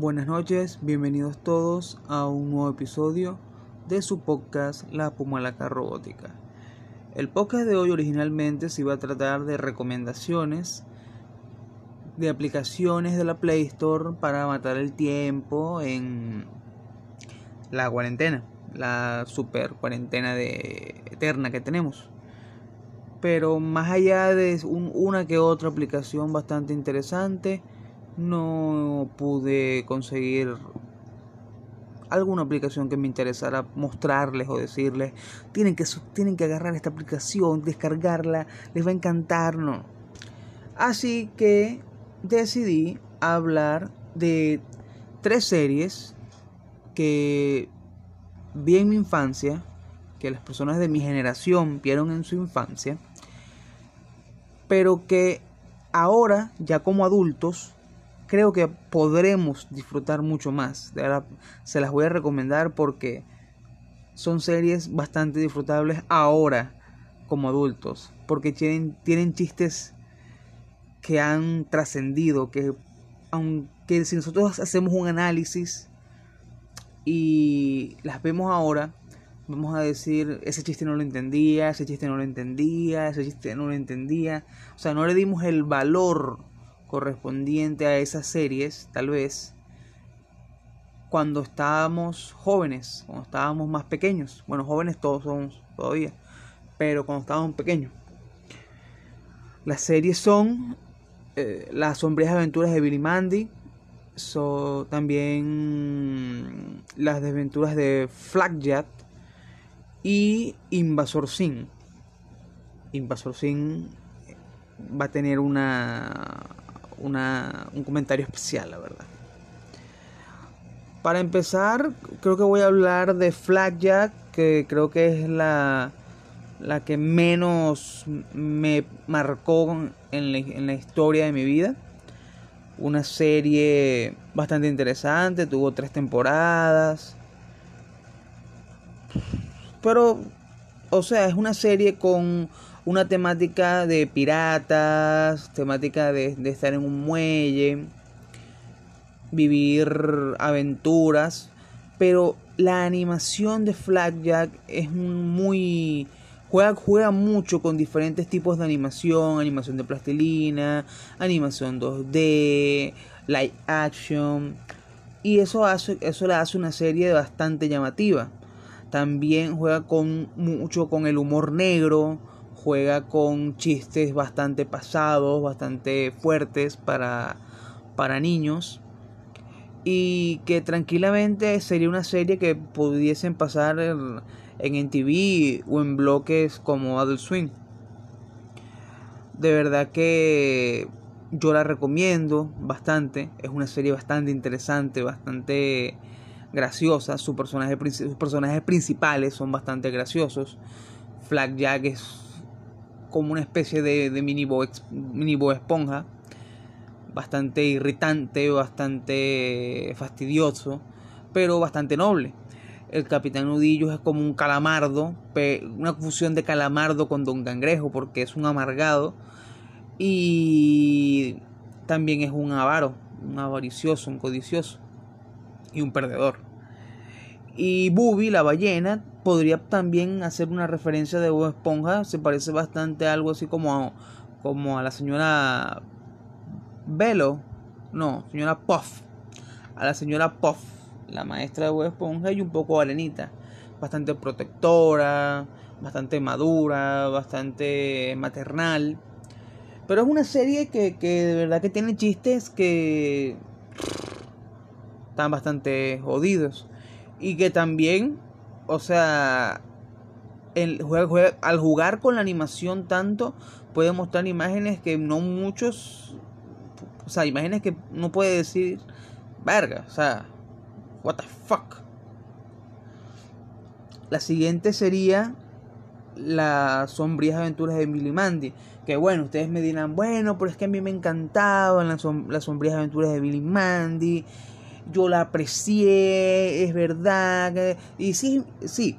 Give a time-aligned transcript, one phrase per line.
[0.00, 3.36] Buenas noches, bienvenidos todos a un nuevo episodio
[3.88, 6.36] de su podcast La Pumalaca Robótica.
[7.16, 10.84] El podcast de hoy originalmente se iba a tratar de recomendaciones
[12.16, 16.46] de aplicaciones de la Play Store para matar el tiempo en
[17.72, 18.44] la cuarentena,
[18.74, 22.08] la super cuarentena de eterna que tenemos.
[23.20, 27.64] Pero más allá de una que otra aplicación bastante interesante,
[28.18, 30.56] no pude conseguir
[32.10, 35.12] alguna aplicación que me interesara mostrarles o decirles,
[35.52, 39.84] tienen que, tienen que agarrar esta aplicación, descargarla, les va a encantar, no.
[40.76, 41.80] Así que
[42.22, 44.60] decidí hablar de
[45.20, 46.14] tres series
[46.94, 47.68] que
[48.54, 49.62] vi en mi infancia,
[50.18, 52.98] que las personas de mi generación vieron en su infancia,
[54.66, 55.40] pero que
[55.92, 57.74] ahora, ya como adultos,
[58.28, 60.94] creo que podremos disfrutar mucho más.
[60.94, 61.24] De verdad,
[61.64, 63.24] se las voy a recomendar porque
[64.14, 66.74] son series bastante disfrutables ahora
[67.26, 69.94] como adultos, porque tienen, tienen chistes
[71.00, 72.74] que han trascendido, que
[73.30, 75.88] aunque si nosotros hacemos un análisis
[77.04, 78.94] y las vemos ahora,
[79.46, 83.54] vamos a decir, ese chiste no lo entendía, ese chiste no lo entendía, ese chiste
[83.54, 84.44] no lo entendía.
[84.76, 86.38] O sea, no le dimos el valor
[86.88, 89.54] correspondiente a esas series, tal vez,
[91.10, 94.42] cuando estábamos jóvenes, cuando estábamos más pequeños.
[94.46, 96.12] Bueno, jóvenes todos somos todavía,
[96.76, 97.92] pero cuando estábamos pequeños.
[99.64, 100.76] Las series son
[101.36, 103.48] eh, Las sombrías aventuras de Billy Mandy,
[104.16, 108.86] son también Las desventuras de Flagjack
[110.02, 111.68] y Invasor Sin.
[112.92, 113.88] Invasor Sin
[115.00, 116.57] va a tener una
[117.00, 119.04] un comentario especial, la verdad.
[121.02, 123.32] Para empezar, creo que voy a hablar de
[123.78, 125.90] Jack que creo que es la,
[126.60, 129.76] la que menos me marcó
[130.12, 131.74] en la, en la historia de mi vida.
[132.78, 137.16] Una serie bastante interesante, tuvo tres temporadas.
[139.82, 140.20] Pero,
[140.90, 142.48] o sea, es una serie con
[142.88, 147.84] una temática de piratas, temática de, estar en un muelle,
[149.30, 151.50] vivir aventuras,
[151.98, 153.74] pero la animación de
[154.22, 156.06] Jack es muy
[156.48, 160.86] juega, juega mucho con diferentes tipos de animación, animación de plastilina,
[161.18, 162.94] animación 2D,
[163.26, 164.56] live action
[165.22, 168.30] y eso hace eso le hace una serie bastante llamativa.
[168.88, 172.18] También juega con mucho con el humor negro,
[172.64, 177.36] juega con chistes bastante pasados, bastante fuertes para,
[177.96, 178.80] para niños
[179.84, 184.20] y que tranquilamente sería una serie que pudiesen pasar en,
[184.58, 187.48] en TV o en bloques como Adult Swing.
[189.38, 190.88] De verdad que
[191.30, 193.30] yo la recomiendo bastante.
[193.38, 195.96] Es una serie bastante interesante, bastante
[196.52, 197.18] graciosa.
[197.18, 200.58] Sus personajes, sus personajes principales son bastante graciosos.
[201.28, 202.27] Flag Jack es
[203.10, 206.04] como una especie de, mini, bo, mini esponja,
[207.14, 210.80] bastante irritante, bastante fastidioso,
[211.32, 212.34] pero bastante noble.
[212.90, 215.14] El capitán Nudillo es como un calamardo,
[215.76, 219.14] una fusión de calamardo con Don Cangrejo, porque es un amargado
[219.98, 221.38] y
[221.86, 224.78] también es un avaro, un avaricioso, un codicioso
[225.72, 226.47] y un perdedor.
[227.56, 232.04] Y Bubi, la ballena, podría también hacer una referencia de Bob Esponja.
[232.04, 233.92] Se parece bastante a algo así como a,
[234.42, 235.82] como a la señora
[236.86, 237.40] Velo.
[237.92, 239.02] No, señora Puff.
[239.76, 240.58] A la señora Puff,
[241.08, 243.30] la maestra de Bob Esponja, y un poco arenita.
[243.80, 245.46] Bastante protectora,
[245.80, 248.98] bastante madura, bastante maternal.
[249.86, 253.36] Pero es una serie que, que de verdad que tiene chistes que
[255.10, 256.68] están bastante jodidos
[257.20, 258.18] y que también,
[258.66, 259.60] o sea,
[260.54, 260.84] el,
[261.40, 263.34] al jugar con la animación tanto,
[263.74, 266.16] puede mostrar imágenes que no muchos,
[267.06, 268.80] o sea, imágenes que no puede decir,
[269.44, 270.26] verga, o sea,
[271.02, 271.76] what the fuck.
[274.10, 275.34] La siguiente sería
[276.16, 278.52] las sombrías aventuras de Billy Mandy.
[278.86, 282.44] Que bueno, ustedes me dirán, bueno, pero es que a mí me encantaban las, las
[282.44, 284.24] sombrías aventuras de Billy Mandy
[284.92, 287.76] yo la aprecié, es verdad.
[287.98, 288.98] Y sí, sí.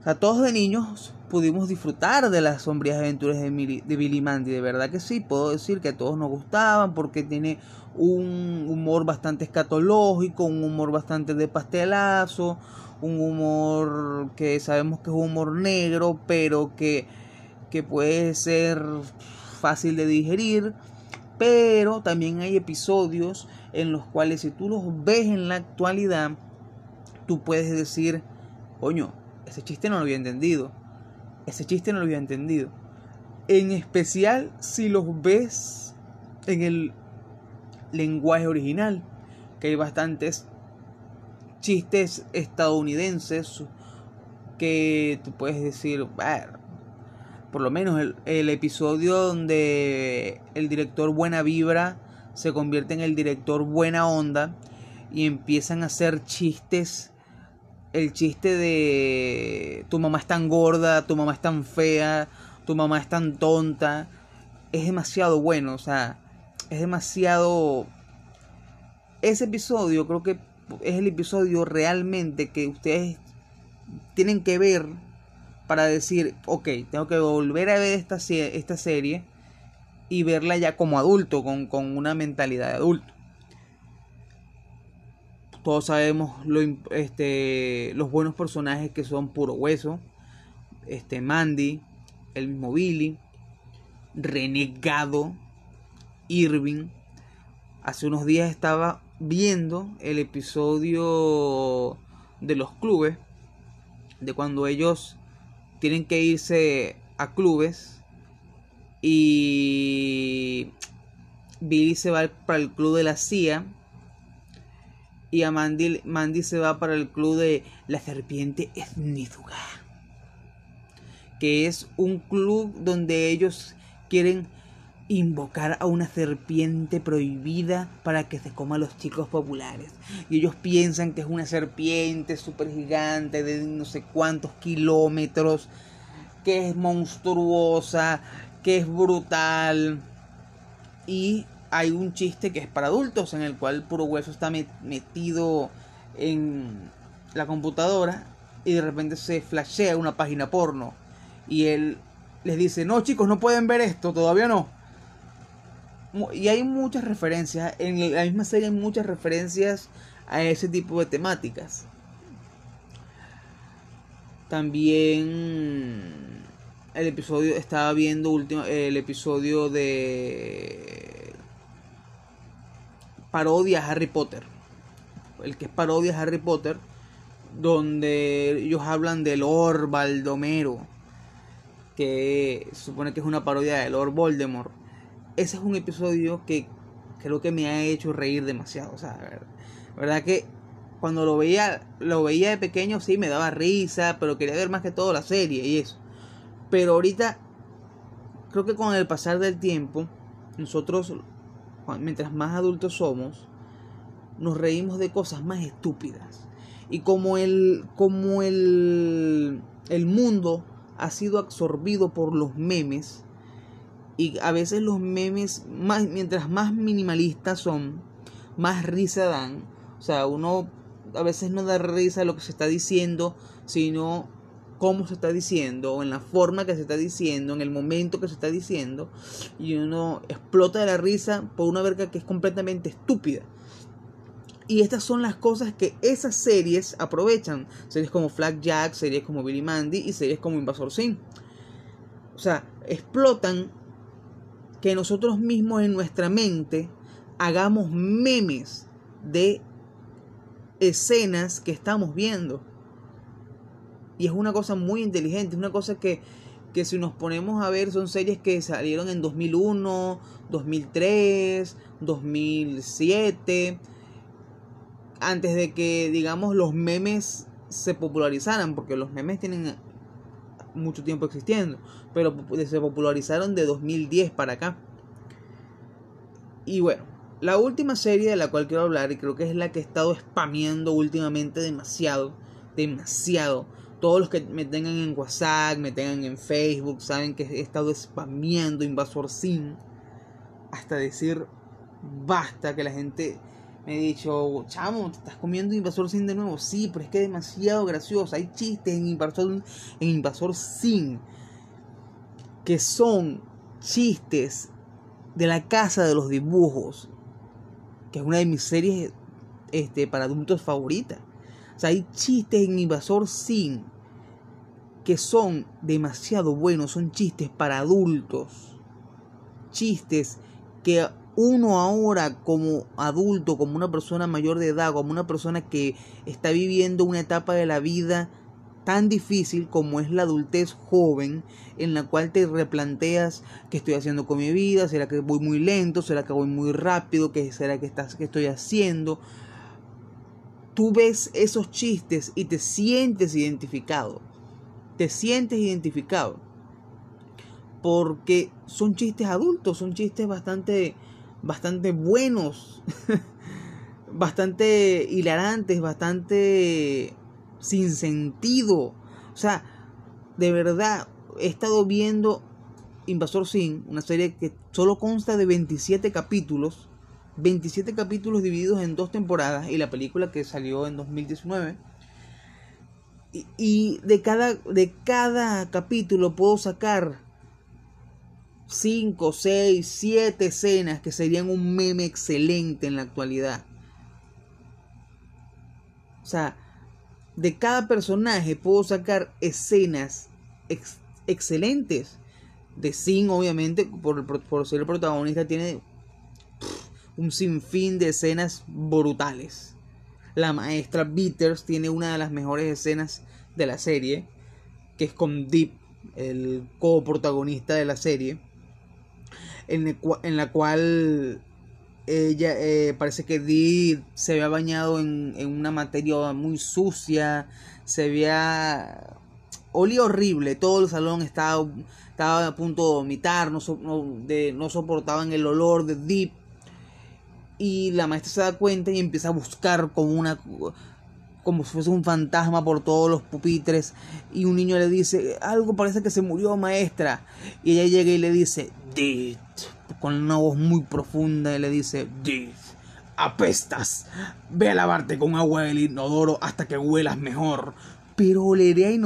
[0.00, 4.52] O sea, todos de niños pudimos disfrutar de las sombrías aventuras de, de Billy Mandy.
[4.52, 7.58] De verdad que sí, puedo decir que a todos nos gustaban porque tiene
[7.96, 12.58] un humor bastante escatológico, un humor bastante de pastelazo,
[13.00, 17.06] un humor que sabemos que es humor negro, pero que,
[17.70, 18.82] que puede ser
[19.60, 20.74] fácil de digerir.
[21.38, 23.46] Pero también hay episodios
[23.76, 26.30] en los cuales si tú los ves en la actualidad,
[27.26, 28.22] tú puedes decir,
[28.80, 29.12] coño,
[29.44, 30.72] ese chiste no lo había entendido.
[31.44, 32.70] Ese chiste no lo había entendido.
[33.48, 35.94] En especial si los ves
[36.46, 36.92] en el
[37.92, 39.04] lenguaje original,
[39.60, 40.48] que hay bastantes
[41.60, 43.62] chistes estadounidenses
[44.56, 46.06] que tú puedes decir,
[47.52, 51.98] por lo menos el, el, episodio donde el director Buena Vibra
[52.36, 54.54] se convierte en el director Buena Onda
[55.10, 57.10] y empiezan a hacer chistes
[57.96, 62.28] el chiste de tu mamá es tan gorda, tu mamá es tan fea,
[62.66, 64.08] tu mamá es tan tonta,
[64.72, 66.18] es demasiado bueno, o sea,
[66.68, 67.86] es demasiado...
[69.22, 70.38] Ese episodio creo que
[70.82, 73.16] es el episodio realmente que ustedes
[74.14, 74.86] tienen que ver
[75.66, 79.24] para decir, ok, tengo que volver a ver esta, esta serie
[80.08, 83.16] y verla ya como adulto, con, con una mentalidad de adulto
[85.66, 86.60] todos sabemos lo,
[86.92, 89.98] este, los buenos personajes que son puro hueso.
[90.86, 91.80] Este, Mandy,
[92.34, 93.18] el mismo Billy,
[94.14, 95.32] Renegado,
[96.28, 96.86] Irving.
[97.82, 101.98] Hace unos días estaba viendo el episodio
[102.40, 103.18] de los clubes,
[104.20, 105.16] de cuando ellos
[105.80, 107.95] tienen que irse a clubes
[109.02, 110.72] y
[111.60, 113.64] Billy se va para el club de la CIA
[115.30, 119.56] y a Mandy, Mandy se va para el club de la serpiente esnífuga.
[121.40, 123.74] Que es un club donde ellos
[124.08, 124.46] quieren
[125.08, 129.92] invocar a una serpiente prohibida para que se coma a los chicos populares.
[130.30, 135.68] Y ellos piensan que es una serpiente súper gigante de no sé cuántos kilómetros,
[136.44, 138.22] que es monstruosa,
[138.66, 140.00] que es brutal.
[141.06, 145.70] Y hay un chiste que es para adultos en el cual puro hueso está metido
[146.18, 146.90] en
[147.34, 148.26] la computadora
[148.64, 150.94] y de repente se flashea una página porno
[151.46, 151.96] y él
[152.42, 154.66] les dice, no chicos, no pueden ver esto, todavía no.
[156.32, 159.88] Y hay muchas referencias, en la misma serie hay muchas referencias
[160.26, 161.84] a ese tipo de temáticas.
[164.48, 166.35] También
[166.96, 171.34] el episodio, estaba viendo último, el episodio de
[173.30, 174.44] parodia Harry Potter.
[175.44, 176.78] El que es parodia Harry Potter,
[177.60, 180.86] donde ellos hablan de Lord Baldomero,
[181.96, 184.72] que supone que es una parodia de Lord Voldemort.
[185.36, 186.66] Ese es un episodio que
[187.22, 188.94] creo que me ha hecho reír demasiado.
[188.94, 189.18] O sea,
[189.98, 190.46] verdad que
[191.00, 194.80] cuando lo veía, lo veía de pequeño sí me daba risa, pero quería ver más
[194.80, 195.98] que todo la serie y eso.
[196.70, 197.38] Pero ahorita
[198.50, 200.08] creo que con el pasar del tiempo
[200.58, 201.12] nosotros
[202.00, 203.46] mientras más adultos somos,
[204.38, 206.48] nos reímos de cosas más estúpidas.
[206.90, 210.64] Y como el, como el, el mundo
[210.98, 213.24] ha sido absorbido por los memes,
[214.16, 218.00] y a veces los memes, más, mientras más minimalistas son,
[218.56, 219.64] más risa dan.
[219.98, 220.68] O sea, uno
[221.14, 224.28] a veces no da risa lo que se está diciendo, sino
[224.78, 228.20] cómo se está diciendo, o en la forma que se está diciendo, en el momento
[228.20, 229.08] que se está diciendo,
[229.58, 233.42] y uno explota de la risa por una verga que es completamente estúpida.
[234.68, 237.68] Y estas son las cosas que esas series aprovechan.
[237.88, 241.18] Series como Flag Jack, series como Billy Mandy y series como Invasor Sim.
[242.34, 243.70] O sea, explotan
[244.80, 246.90] que nosotros mismos en nuestra mente
[247.38, 248.86] hagamos memes
[249.22, 249.60] de
[250.80, 252.62] escenas que estamos viendo.
[254.18, 256.20] Y es una cosa muy inteligente, es una cosa que,
[256.72, 260.20] que si nos ponemos a ver son series que salieron en 2001,
[260.50, 263.78] 2003, 2007,
[265.20, 269.76] antes de que, digamos, los memes se popularizaran, porque los memes tienen
[270.74, 271.78] mucho tiempo existiendo,
[272.14, 272.34] pero
[272.66, 274.76] se popularizaron de 2010 para acá.
[276.64, 277.04] Y bueno,
[277.40, 279.82] la última serie de la cual quiero hablar, y creo que es la que he
[279.82, 282.32] estado spameando últimamente demasiado,
[282.76, 283.66] demasiado,
[284.06, 287.92] todos los que me tengan en WhatsApp, me tengan en Facebook, saben que he estado
[287.92, 289.74] spameando Invasor Sim
[290.70, 291.44] hasta decir
[292.24, 293.36] basta, que la gente
[293.84, 296.56] me he dicho, chamo, te estás comiendo Invasor Sin de nuevo.
[296.56, 298.36] Sí, pero es que es demasiado gracioso.
[298.36, 299.64] Hay chistes en Invasor,
[299.98, 301.18] en Invasor Sin
[302.64, 303.42] que son
[303.80, 304.70] chistes
[305.34, 307.08] de la casa de los dibujos,
[308.12, 309.12] que es una de mis series
[309.72, 311.18] este, para adultos favoritas.
[311.74, 313.95] O sea, hay chistes en Invasor Sin
[315.06, 318.76] que son demasiado buenos, son chistes para adultos.
[319.70, 320.38] Chistes
[320.82, 325.94] que uno ahora como adulto, como una persona mayor de edad, como una persona que
[326.26, 328.30] está viviendo una etapa de la vida
[328.82, 331.44] tan difícil como es la adultez joven,
[331.78, 335.60] en la cual te replanteas qué estoy haciendo con mi vida, será que voy muy
[335.60, 339.20] lento, será que voy muy rápido, qué será que, estás, que estoy haciendo.
[340.74, 344.20] Tú ves esos chistes y te sientes identificado,
[344.96, 346.40] te sientes identificado,
[347.82, 350.94] porque son chistes adultos, son chistes bastante
[351.42, 352.82] bastante buenos,
[354.12, 357.14] bastante hilarantes, bastante
[357.60, 358.94] sin sentido.
[359.32, 359.64] O sea,
[360.36, 362.42] de verdad, he estado viendo
[363.06, 366.88] Invasor Sin, una serie que solo consta de 27 capítulos,
[367.36, 371.76] 27 capítulos divididos en dos temporadas y la película que salió en 2019.
[373.56, 377.18] Y, de, cada, de cada capítulo puedo sacar
[378.68, 383.64] 5, 6, 7 escenas que serían un meme excelente en la actualidad.
[386.22, 386.56] O sea,
[387.36, 390.28] de cada personaje puedo sacar escenas
[391.26, 392.18] excelentes.
[392.76, 395.80] De Sin, obviamente, por, por, ser el protagonista, tiene
[397.16, 399.75] un sinfín de escenas brutales.
[400.36, 403.22] La maestra Bitters tiene una de las mejores escenas
[403.56, 404.24] de la serie,
[404.96, 405.72] que es con Deep,
[406.14, 408.38] el coprotagonista de la serie
[409.68, 411.40] en, la cual
[412.06, 417.48] ella eh, parece que Dee se había bañado en, una materia muy sucia,
[417.84, 419.18] se había
[419.72, 421.66] olía horrible, todo el salón estaba,
[422.18, 426.32] a punto de vomitar, no, no soportaban el olor de Deep.
[427.58, 430.38] Y la maestra se da cuenta y empieza a buscar como una
[431.42, 433.94] como si fuese un fantasma por todos los pupitres
[434.34, 437.20] y un niño le dice, algo parece que se murió maestra.
[437.62, 439.38] Y ella llega y le dice, Deep
[440.00, 442.52] con una voz muy profunda y le dice, Div,
[443.16, 444.06] apestas,
[444.50, 447.74] ve a lavarte con agua del inodoro hasta que huelas mejor.
[448.14, 448.98] Pero oleré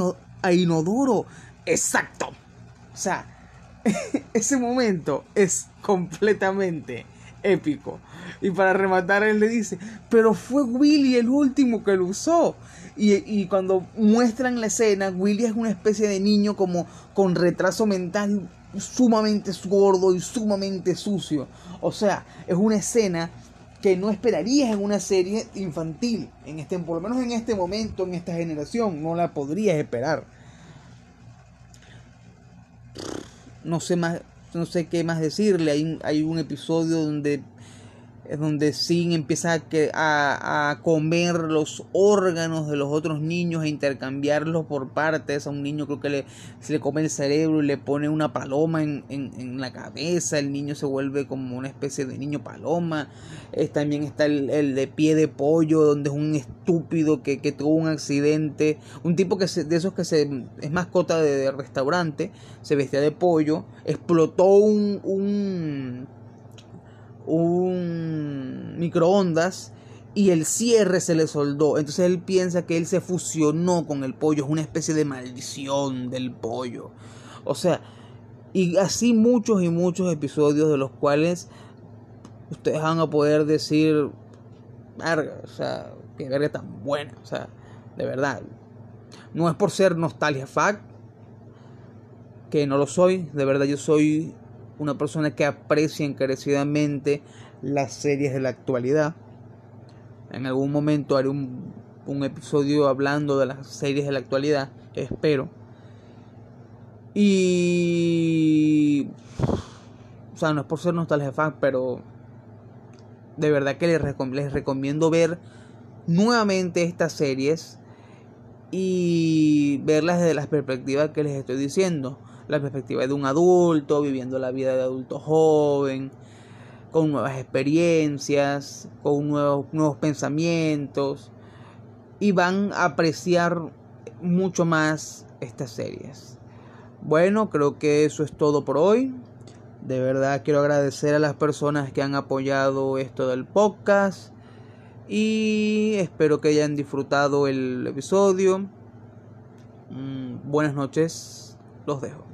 [0.43, 1.27] a, inodoro.
[1.67, 2.29] Exacto.
[2.93, 3.27] O sea,
[4.35, 7.07] ese momento es completamente
[7.43, 8.01] épico.
[8.41, 12.57] Y para rematar, él le dice, pero fue Willy el último que lo usó.
[12.97, 17.87] Y, y, cuando muestran la escena, Willy es una especie de niño como con retraso
[17.87, 21.49] mental sumamente gordo y sumamente sucio.
[21.81, 23.31] O sea, es una escena
[23.81, 28.05] que no esperarías en una serie infantil, en este, por lo menos en este momento,
[28.05, 30.25] en esta generación, no la podrías esperar.
[33.65, 34.21] No sé más,
[34.53, 35.71] no sé qué más decirle.
[35.71, 37.43] Hay, hay un episodio donde
[38.31, 39.61] es donde Sin empieza
[39.93, 45.49] a, a, comer los órganos de los otros niños e intercambiarlos por partes.
[45.49, 46.25] A un niño creo que le,
[46.61, 50.39] se le come el cerebro y le pone una paloma en, en, la cabeza.
[50.39, 53.09] El niño se vuelve como una especie de niño paloma.
[53.73, 57.89] también está el, de pie de pollo, donde es un estúpido que, que tuvo un
[57.89, 58.79] accidente.
[59.03, 60.31] Un tipo que de esos que se,
[60.63, 62.31] es mascota de, restaurante,
[62.63, 66.07] se vestía de pollo, explotó un, un
[67.31, 69.73] un microondas
[70.15, 71.79] y el cierre se le soldó.
[71.79, 74.45] Entonces él piensa que él se fusionó con el pollo.
[74.45, 76.91] Es una especie de maldición del pollo.
[77.45, 77.81] O sea,
[78.53, 81.49] y así muchos y muchos episodios de los cuales
[82.51, 84.11] ustedes van a poder decir,
[84.99, 87.15] verga, o sea, que verga tan buena.
[87.23, 87.49] O sea,
[87.97, 88.43] de verdad.
[89.33, 90.83] No es por ser nostalgia fact,
[92.51, 93.29] que no lo soy.
[93.33, 94.35] De verdad yo soy
[94.81, 97.23] una persona que aprecia encarecidamente
[97.61, 99.15] las series de la actualidad.
[100.33, 101.75] En algún momento haré un,
[102.25, 105.49] episodio hablando de las series de la actualidad, espero.
[107.15, 109.09] Y...
[110.35, 112.01] O sea, no es por ser nostalgia fan, pero
[113.37, 114.01] de verdad que les,
[114.33, 115.39] les recomiendo ver
[116.07, 117.79] nuevamente estas series
[118.71, 122.19] y verlas desde las perspectivas que les estoy diciendo
[122.51, 126.11] la perspectiva de un adulto, viviendo la vida de adulto joven,
[126.91, 131.31] con nuevas experiencias, con nuevos, nuevos pensamientos,
[132.19, 133.71] y van a apreciar
[134.21, 136.39] mucho más estas series.
[137.03, 139.15] Bueno, creo que eso es todo por hoy.
[139.83, 144.35] De verdad quiero agradecer a las personas que han apoyado esto del podcast.
[145.09, 148.69] Y espero que hayan disfrutado el episodio.
[149.91, 152.30] Mm, buenas noches, los dejo.